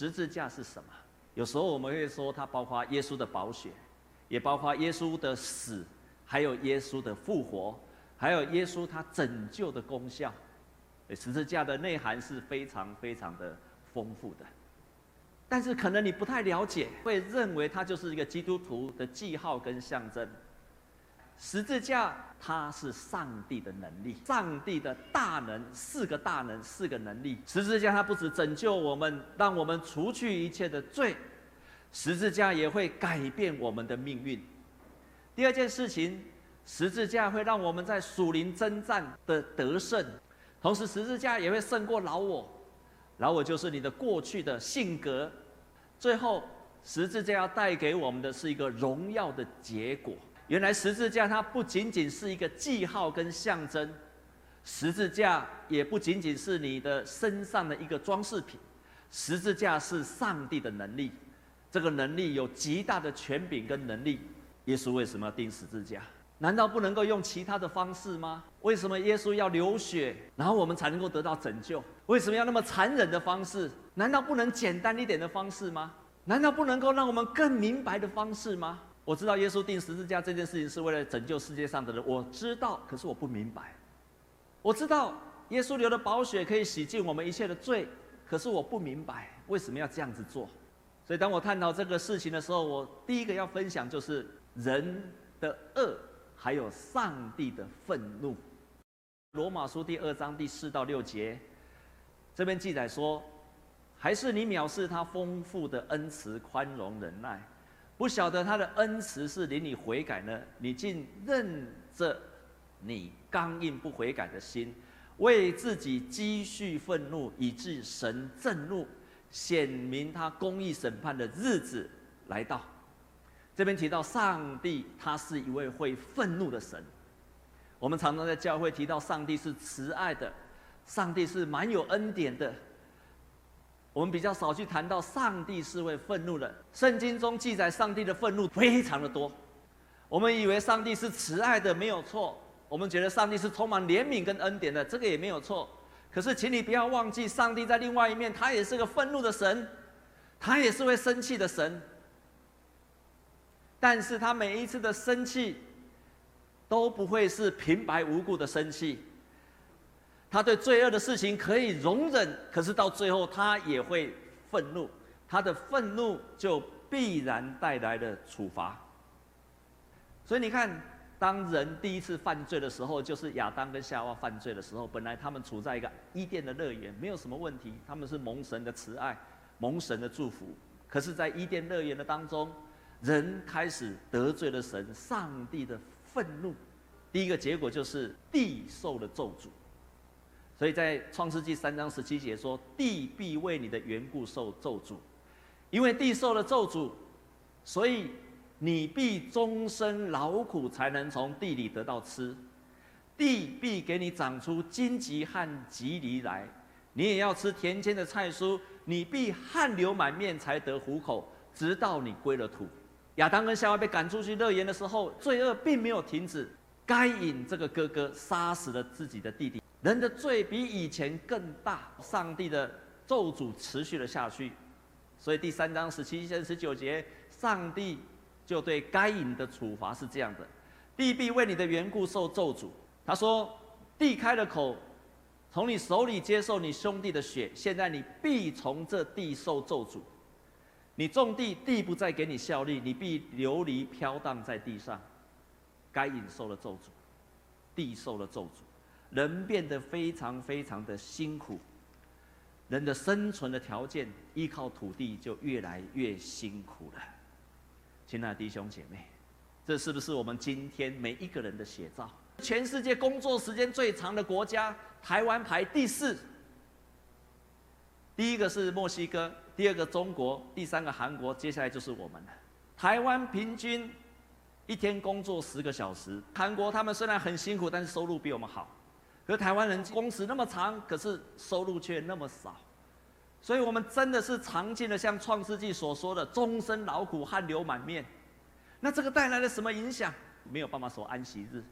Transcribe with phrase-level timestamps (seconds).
[0.00, 0.88] 十字架是什么？
[1.34, 3.68] 有时候我们会说，它包括耶稣的宝血，
[4.28, 5.84] 也包括耶稣的死，
[6.24, 7.78] 还有耶稣的复活，
[8.16, 10.32] 还有耶稣他拯救的功效。
[11.10, 13.54] 十字架的内涵是非常非常的
[13.92, 14.46] 丰富的。
[15.46, 20.26] 但是可能你不太了解，会认为它就是一个基督徒的记号跟象征。
[21.42, 27.38] 十字架它是上帝的能力，上帝的大能，四个大能，四个能力。
[27.46, 31.16] 十字架它不止拯救我们，让我们除去一切的罪，
[31.92, 34.38] 十字架也会改变我们的命运。
[35.34, 36.22] 第二件事情，
[36.66, 40.04] 十字架会让我们在属灵征战的得胜，
[40.60, 42.46] 同时十字架也会胜过老我，
[43.16, 45.32] 老我就是你的过去的性格。
[45.98, 46.42] 最后，
[46.84, 50.14] 十字架要带给我们的是一个荣耀的结果。
[50.50, 53.88] 原来十字架它不仅仅是一个记号跟象征，
[54.64, 58.58] 十字架也不仅仅是你的身上的一个装饰品，
[59.12, 61.12] 十字架是上帝的能力，
[61.70, 64.18] 这个能力有极大的权柄跟能力。
[64.64, 66.02] 耶稣为什么要钉十字架？
[66.38, 68.42] 难道不能够用其他的方式吗？
[68.62, 71.80] 为什么耶稣要流血，然后我们才能够得到拯救？
[72.06, 73.70] 为什么要那么残忍的方式？
[73.94, 75.92] 难道不能简单一点的方式吗？
[76.24, 78.80] 难道不能够让我们更明白的方式吗？
[79.10, 83.74] 我知道耶稣钉十字架这件事情是为了拯救世界上的人，我知道，可是我不明白。
[84.62, 85.12] 我知道
[85.48, 87.88] 耶稣流的宝血可以洗净我们一切的罪，
[88.24, 90.48] 可是我不明白为什么要这样子做。
[91.04, 95.02] 所以当我探讨这个事情的时候，我第一个要分享就是人
[95.40, 95.98] 的恶。
[96.36, 98.32] 还有上帝的愤怒，
[99.32, 101.36] 《罗马书》第二章第四到六节，
[102.32, 103.20] 这边记载说
[103.98, 107.42] ：“还是你藐视他丰富的恩慈、宽容、忍耐，
[108.00, 110.40] 不晓得他的恩慈是领你悔改呢？
[110.56, 112.18] 你竟任着
[112.80, 114.74] 你刚硬不悔改的心，
[115.18, 118.88] 为自己积蓄愤怒，以致神震怒，
[119.30, 121.90] 显明他公义审判的日子
[122.28, 122.64] 来到。”
[123.54, 126.82] 这边提到上帝，他是一位会愤怒的神。
[127.78, 130.32] 我们常常在教会提到上帝是慈爱的，
[130.86, 132.50] 上帝是满有恩典的。
[133.92, 136.54] 我们比较少去谈到上帝是会愤怒的。
[136.72, 139.30] 圣经中记载上帝的愤怒非常的多。
[140.08, 142.40] 我们以为上帝是慈爱的，没有错。
[142.68, 145.68] 我们觉得上帝是充满怜悯跟恩典的，这个也没有错。
[146.12, 149.68] 可是，请你不要忘记，上帝在另外一面，他也是个愤怒的神，
[150.38, 151.80] 他也是会生气的神。
[153.78, 155.56] 但是他每一次的生气，
[156.68, 159.04] 都不会是平白无故的生气。
[160.30, 164.14] 他对罪恶的事情可以容忍，可是到最后他也会
[164.50, 164.88] 愤怒。
[165.28, 168.78] 他的愤怒就必然带来了处罚。
[170.24, 170.70] 所以你看，
[171.18, 179.16] 当人第一次犯罪的时候，就是亚当跟夏娃犯罪的时候，本来他们处在一个伊甸的乐园，没有什么问题，他们是蒙神的慈爱，
[179.58, 180.46] 蒙神的祝福。
[180.88, 182.50] 可是，在伊甸乐园的当中，
[183.00, 186.54] 人开始得罪了神，上帝的愤怒，
[187.12, 189.46] 第一个结果就是地受了咒诅。
[190.60, 194.96] 所以在创世纪三章十七节说：“地必为你的缘故受咒诅，
[195.70, 196.90] 因为地受了咒诅，
[197.64, 198.10] 所以
[198.58, 202.36] 你必终身劳苦才能从地里得到吃。
[203.16, 206.46] 地必给你长出荆棘和棘藜来，
[206.92, 208.60] 你也要吃田间的菜蔬。
[208.84, 212.68] 你必汗流满面才得糊口，直到你归了土。”
[213.16, 216.46] 亚当跟夏娃被赶出去乐园的时候，罪恶并没有停止。
[216.84, 221.90] 该隐这个哥哥杀死了自己的弟弟，人的罪比以前更大。
[222.00, 222.70] 上帝的
[223.06, 224.52] 咒诅持续了下去，
[225.18, 227.98] 所以第三章十七节、十九节，上帝
[228.46, 230.46] 就对该隐的处罚是这样的：
[230.96, 232.68] 地必为你的缘故受咒诅。
[233.04, 233.50] 他说：
[233.98, 234.76] 地开了口，
[235.50, 240.00] 从你手里接受你兄弟的血，现在你必从这地受咒诅。
[240.94, 245.00] 你种地，地不再给你效力，你必流离飘荡在地上。
[245.92, 246.88] 该隐受了咒诅，
[247.74, 248.60] 地受了咒诅，
[249.10, 251.58] 人变得非常非常的辛苦，
[252.68, 257.02] 人的生存的条件依靠土地就越来越辛苦了。
[258.06, 259.06] 亲爱的弟兄姐妹，
[259.66, 262.10] 这是不是我们今天每一个人的写照？
[262.38, 266.16] 全世界工作时间最长的国家，台湾排第四。
[268.16, 272.28] 第一个是墨西哥，第二个中国，第三个韩国，接下来就是我们了。
[272.76, 273.90] 台湾平均
[274.66, 278.68] 一天工作十个小时，韩国他们虽然很辛苦，但是收入比我们好。
[279.26, 282.56] 可是台湾人工时那么长，可是收入却那么少，
[283.40, 288.04] 所以我们真的是尝尽了像创世纪所说的终身劳苦，汗流满面。
[288.80, 290.12] 那这个带来了什么影响？
[290.42, 291.62] 没有办法守安息日，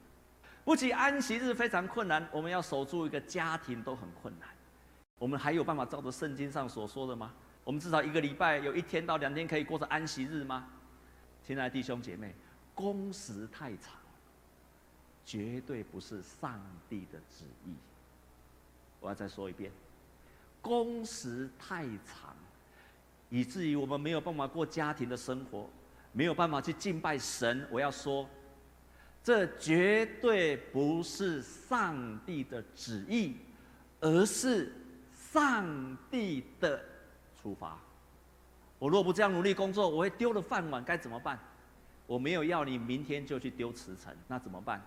[0.62, 4.48] 不仅安息日非常困难，我们要守住一个家庭都很困难。
[5.18, 7.32] 我们还有办法照着圣经上所说的吗？
[7.64, 10.68] 我们至少一个礼拜有一天到两天可以过着安息日吗？
[11.42, 12.34] 亲爱的弟兄姐妹，
[12.74, 13.97] 工时太长，
[15.28, 16.58] 绝对不是上
[16.88, 17.75] 帝的旨意。
[18.98, 19.70] 我要再说一遍，
[20.62, 22.34] 工时太长，
[23.28, 25.69] 以至于我们没有办法过家庭的生活，
[26.12, 27.69] 没有办法去敬拜神。
[27.70, 28.26] 我要说，
[29.22, 33.36] 这绝对不是上帝的旨意，
[34.00, 34.72] 而是
[35.12, 36.82] 上帝的
[37.42, 37.78] 处罚。
[38.78, 41.38] 我若不这样努力工作，我会丢了饭碗，该怎么办？
[42.06, 44.82] 我没有要你明天就去丢辞呈，那怎么办？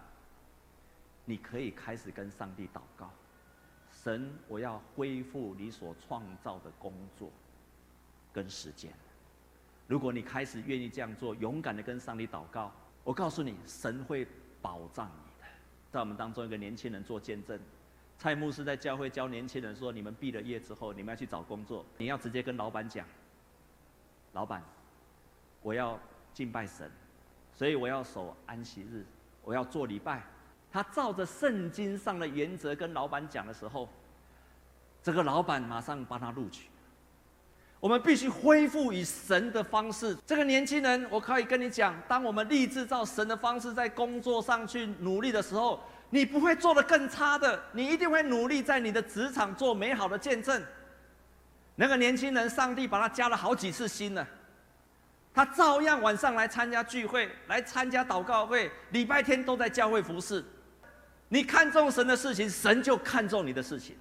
[1.26, 3.10] 你可以开始跟上帝祷告。
[3.92, 7.30] 神，我要恢复你所创造的工作
[8.34, 8.92] 跟时间。
[9.88, 12.72] 如果你开始愿意这样做，勇敢的跟上帝祷告，
[13.04, 14.26] 我告诉你，神会
[14.62, 15.50] 保障你的。
[15.92, 17.60] 在我们当中，一个年轻人做见证，
[18.18, 23.06] 蔡牧师在教会教年轻人说：你们毕了业之后，你们要去找工作，你要直接跟老板讲，
[24.32, 24.64] 老板，
[25.62, 26.00] 我要
[26.34, 26.90] 敬拜神，
[27.54, 29.06] 所以我要守安息日，
[29.44, 30.24] 我要做礼拜。
[30.72, 33.90] 他照着圣经上的原则跟老板讲的时候，
[35.04, 36.68] 这个老板马上帮他录取。
[37.80, 40.16] 我们必须恢复以神的方式。
[40.26, 45.82] 这个年轻人，我可以跟你讲，当我们立志照神的方式在工作上去努力的时候，
[46.12, 50.64] 你不会做得更差的，你一定会努力在你的职场做美好的见证。
[51.76, 54.28] 那个年轻人，上帝把他加了好几次薪了。
[55.34, 60.46] 他照样晚上来参加聚会，来参加祷告会，礼拜天都在教会服侍。
[61.34, 63.96] 你看重神的事情，神就看重你的事情；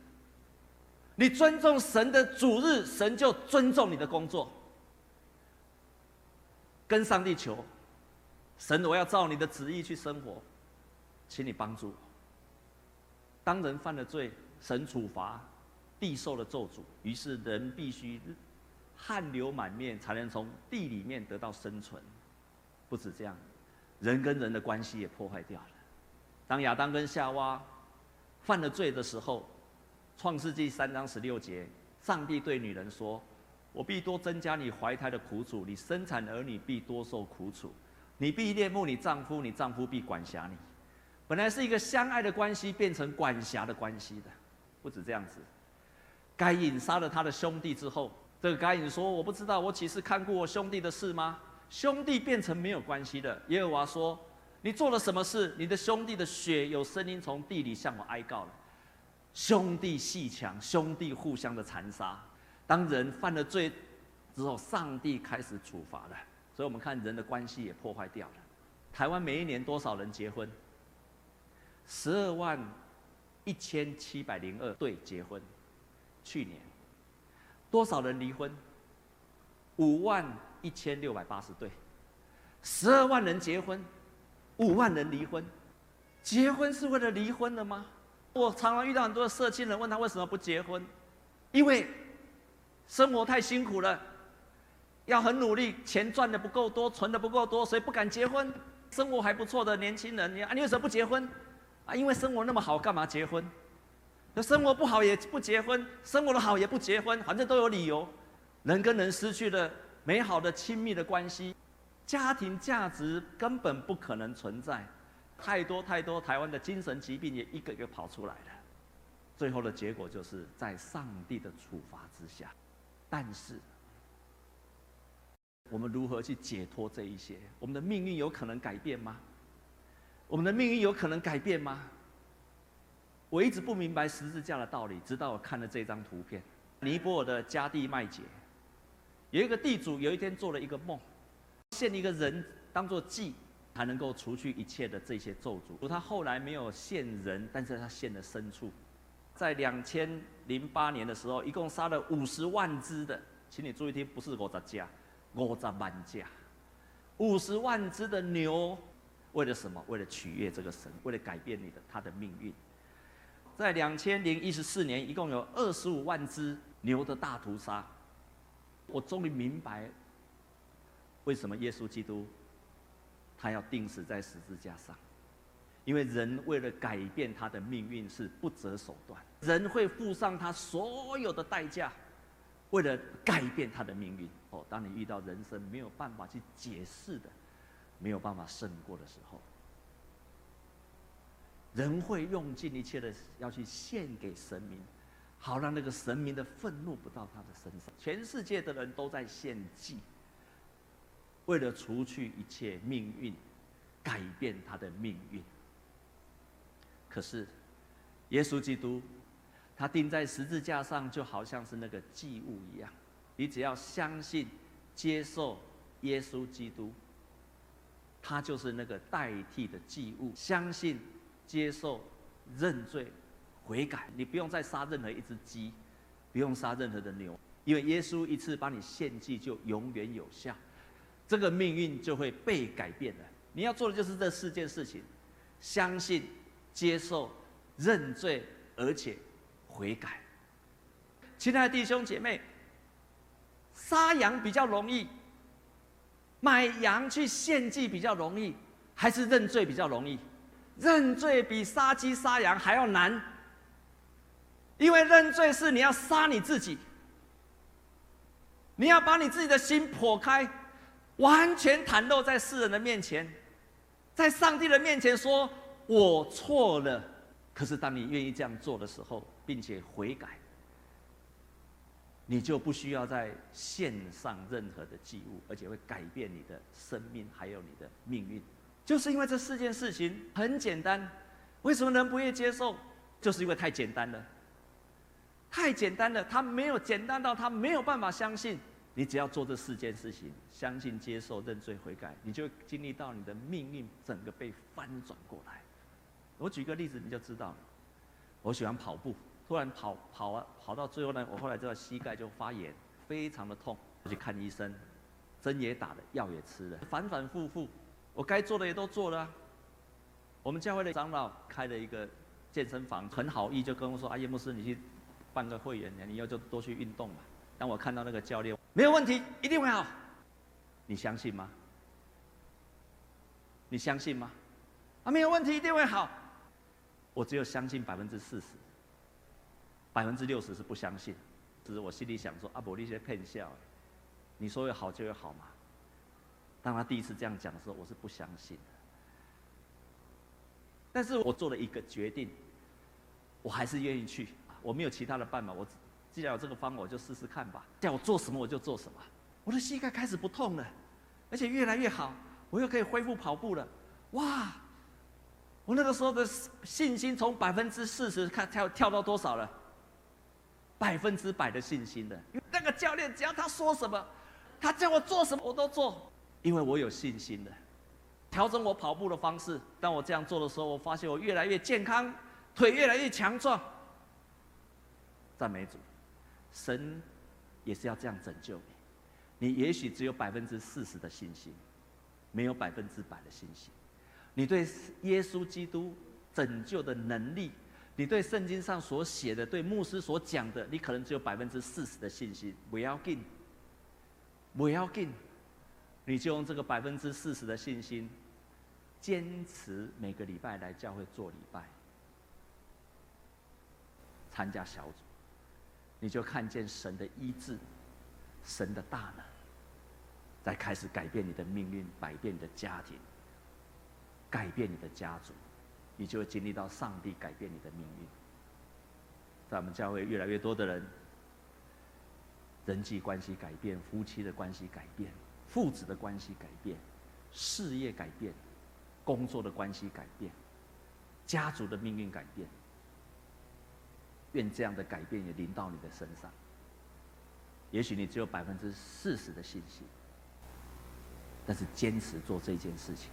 [1.14, 4.52] 你尊重神的主日，神就尊重你的工作。
[6.88, 7.64] 跟上帝求，
[8.58, 10.42] 神，我要照你的旨意去生活，
[11.28, 11.94] 请你帮助我。
[13.44, 15.40] 当人犯了罪，神处罚，
[16.00, 18.20] 地受了咒诅，于是人必须
[18.96, 22.02] 汗流满面，才能从地里面得到生存。
[22.88, 23.36] 不止这样，
[24.00, 25.66] 人跟人的关系也破坏掉了。
[26.50, 27.62] 当亚当跟夏娃
[28.40, 29.48] 犯了罪的时候，
[30.20, 31.64] 《创世纪》三章十六节，
[32.02, 33.22] 上帝对女人说
[33.72, 37.72] ：“我必多增加你怀胎的苦楚，你生产儿女必多受苦楚，
[38.18, 40.56] 你必恋慕你丈夫，你丈夫必管辖你。”
[41.28, 44.30] 本来是一个相爱的关系，变成管辖的关系的。
[44.82, 45.38] 不止这样子，
[46.36, 48.10] 该隐杀了他的兄弟之后，
[48.42, 51.38] 这个该隐说：“我不知道，我岂是看顾我兄弟的事吗？”
[51.70, 53.40] 兄弟变成没有关系的。
[53.46, 54.18] 耶和华说。
[54.62, 55.54] 你做了什么事？
[55.56, 58.50] 你的兄弟的血有声音从地里向我哀告了。
[59.32, 62.20] 兄弟鬩墙，兄弟互相的残杀。
[62.66, 63.72] 当人犯了罪
[64.36, 66.16] 之后，上帝开始处罚了。
[66.54, 68.34] 所以我们看人的关系也破坏掉了。
[68.92, 70.50] 台湾每一年多少人结婚？
[71.86, 72.58] 十二万
[73.44, 75.40] 一千七百零二对结婚。
[76.22, 76.60] 去年
[77.70, 78.54] 多少人离婚？
[79.76, 80.26] 五万
[80.60, 81.70] 一千六百八十对。
[82.62, 83.82] 十二万人结婚。
[84.60, 85.42] 五万人离婚，
[86.22, 87.86] 结婚是为了离婚的吗？
[88.34, 90.84] 我常常遇到很多的社青人，问他为什么不结婚，
[91.50, 91.88] 因为
[92.86, 93.98] 生活太辛苦了，
[95.06, 98.52] 要很努力，钱赚的不够多，存的不够多，所以不敢结婚。
[98.90, 101.26] 生活还不错的年轻人，你啊，你为什么不结婚？
[101.86, 103.42] 啊，因为生活那么好，干嘛结婚？
[104.34, 108.06] 那生活不好也不结婚，生活的好也不结婚，反正都有理由。
[108.64, 109.70] 人跟人失去了
[110.04, 111.54] 美好的亲密的关系。
[112.10, 114.84] 家庭价值根本不可能存在，
[115.38, 118.52] 太多太多台湾的精神疾病也一个一个跑出来了，
[119.36, 122.52] 最后的结果就是在上帝的处罚之下。
[123.08, 123.60] 但是，
[125.70, 127.38] 我们如何去解脱这一些？
[127.60, 129.16] 我们的命运有可能改变吗？
[130.26, 131.80] 我们的命运有可能改变吗？
[133.28, 136.42] 我一直不明白十字架的道理，直到我看了这张图片。
[136.80, 138.22] 尼泊尔的加蒂麦杰，
[139.30, 140.98] 有一个地主，有一天做了一个梦。
[141.80, 142.44] 献一个人
[142.74, 143.32] 当做祭，
[143.74, 145.88] 才能够除去一切的这些咒诅。
[145.88, 148.70] 他后来没有献人，但是他献了牲畜。
[149.34, 153.18] 在两千零八年的时候，一共杀了五十万只的，
[153.48, 154.86] 请你注意听，不是五十家，
[155.34, 156.26] 五十万家，
[157.16, 158.76] 五十万只的牛，
[159.32, 159.82] 为了什么？
[159.88, 162.52] 为了取悦这个神，为了改变你的他的命运。
[163.56, 167.82] 在两千零一十四年，一共有二十五万只牛的大屠杀。
[168.86, 169.90] 我终于明白。
[171.30, 172.26] 为什么耶稣基督
[173.38, 174.96] 他要钉死在十字架上？
[175.84, 181.92] 因为人为了改变他的命运是不择手段，人会付上他所有的代价，
[182.70, 184.28] 为了改变他的命运。
[184.50, 187.30] 哦，当你遇到人生没有办法去解释的，
[188.00, 189.40] 没有办法胜过的时候，
[191.74, 194.80] 人会用尽一切的要去献给神明，
[195.38, 197.94] 好让那个神明的愤怒不到他的身上。
[198.00, 200.00] 全世界的人都在献祭，
[201.50, 203.34] 为了除去一切命运，
[204.04, 205.42] 改变他的命运。
[207.08, 207.44] 可是，
[208.28, 209.02] 耶稣基督，
[209.76, 212.88] 他钉在十字架上，就好像是那个祭物一样。
[213.34, 214.46] 你只要相信、
[214.94, 215.60] 接受
[216.02, 216.92] 耶稣基督，
[218.22, 220.32] 他就是那个代替的祭物。
[220.36, 221.00] 相信、
[221.48, 222.00] 接受、
[222.56, 223.10] 认罪、
[223.64, 225.72] 悔改，你不用再杀任何一只鸡，
[226.32, 230.54] 不用杀任何的牛，因为耶稣一次把你献祭就永远有效，
[231.30, 233.24] 这个命运就会被改变了。
[233.52, 235.00] 你要做的就是这四件事情：
[235.60, 236.28] 相信。
[236.72, 237.30] 接受、
[237.76, 238.46] 认罪，
[238.76, 239.16] 而且
[239.66, 240.20] 悔改。
[241.36, 242.40] 亲爱的弟兄姐妹，
[243.74, 245.08] 杀羊比较容易，
[246.38, 248.54] 买羊去献祭比较容易，
[248.94, 250.16] 还是认罪比较容易？
[250.78, 253.20] 认罪比杀鸡杀羊还要难，
[254.78, 256.78] 因为认罪是你要杀你自己，
[258.76, 260.48] 你要把你自己的心剖开，
[261.20, 263.26] 完全袒露在世人的面前，
[264.14, 265.48] 在上帝的面前说。
[265.86, 267.02] 我错了，
[267.52, 270.28] 可是当你愿意这样做的时候，并且悔改，
[272.26, 278.40] 你就不需要再献上任何的祭物，而且会改变你的生命，还有你的命运。
[278.86, 281.10] 就是因为这四件事情很简单，
[281.62, 282.76] 为什么人不愿意接受？
[283.20, 284.24] 就是因为太简单了，
[285.50, 288.60] 太简单了，他没有简单到他没有办法相信。
[288.94, 295.62] 你只要做这四件事情，相信、接受、认罪、悔改，你就经历到你的命运整个被翻转过来。
[296.38, 297.56] 我举个例子，你就知道了。
[298.42, 299.14] 我喜欢跑步，
[299.46, 302.74] 突然跑跑啊跑到最后呢，我后来这个膝盖就发炎，
[303.06, 303.76] 非常的痛。
[304.02, 304.74] 我去看医生，
[305.40, 307.68] 针也打了，药也吃了，反反复复，
[308.14, 309.28] 我该做的也都做了。
[310.42, 312.08] 我们教会的长老开了一个
[312.50, 314.78] 健身房，很好意就跟我说：“啊，叶牧师，你去
[315.34, 317.16] 办个会员，你要就多去运动嘛。”
[317.60, 319.84] 当我看到那个教练，没有问题，一定会好。
[320.86, 321.50] 你相信吗？
[323.68, 324.30] 你相信吗？
[325.04, 326.08] 啊，没有问题，一定会好。
[327.12, 328.46] 我只有相信百分之四十，
[329.92, 331.14] 百分之六十是不相信。
[331.62, 333.52] 只是我心里想说：“阿伯，你些骗笑，
[334.38, 335.44] 你说有好就有好嘛。”
[336.62, 338.62] 当他第一次这样讲的时候，我是不相信的。
[340.92, 342.30] 但是我做了一个决定，
[343.42, 344.28] 我还是愿意去。
[344.62, 345.66] 我没有其他的办法，我
[346.12, 347.64] 既然有这个方法，我就试试看吧。
[347.80, 348.98] 叫我做什么我就做什么。
[349.44, 350.66] 我的膝盖开始不痛了，
[351.30, 352.12] 而且越来越好，
[352.50, 353.66] 我又可以恢复跑步了。
[354.12, 354.52] 哇！
[355.64, 356.26] 我那个时候的
[356.64, 359.48] 信心从百分之四十看跳跳到多少了？
[360.78, 362.16] 百分之百的信心的。
[362.32, 364.04] 因为那个教练只要他说什么，
[364.60, 366.10] 他叫我做什么我都做，
[366.42, 367.52] 因为我有信心的。
[368.30, 372.12] 调整我跑步的方式，当我这样做的时候，我发现我越来越健康，
[372.54, 373.60] 腿越来越强壮。
[375.38, 375.78] 赞美主，
[376.52, 377.00] 神
[377.64, 379.48] 也是要这样拯救你。
[379.48, 381.54] 你也许只有百分之四十的信心，
[382.32, 383.72] 没有百分之百的信心。
[384.34, 384.66] 你对
[385.02, 385.94] 耶稣基督
[386.34, 387.50] 拯救的能力，
[387.96, 392.54] 你对圣经上所写的、对牧师所讲的，你可能只有百分之四十的信心。
[392.70, 393.24] 不要紧，
[394.56, 395.10] 不要紧，
[396.04, 398.08] 你就用这个百分之四十的信心，
[399.00, 401.64] 坚持每个礼拜来教会做礼拜，
[404.30, 405.02] 参加小组，
[406.00, 407.56] 你就看见神的医治，
[408.42, 409.24] 神的大能，
[410.42, 412.98] 在开始改变你的命运，改变你的家庭。
[414.30, 415.32] 改变你的家族，
[415.96, 418.06] 你就会经历到上帝改变你的命运。
[419.48, 420.86] 在我们教会，越来越多的人，
[422.64, 425.12] 人际关系改变，夫妻的关系改变，
[425.48, 426.76] 父子的关系改变，
[427.32, 428.32] 事业改变，
[429.04, 430.30] 工作的关系改变，
[431.26, 432.48] 家族的命运改变。
[434.32, 436.30] 愿这样的改变也临到你的身上。
[437.70, 439.86] 也许你只有百分之四十的信心，
[441.46, 443.10] 但是坚持做这件事情。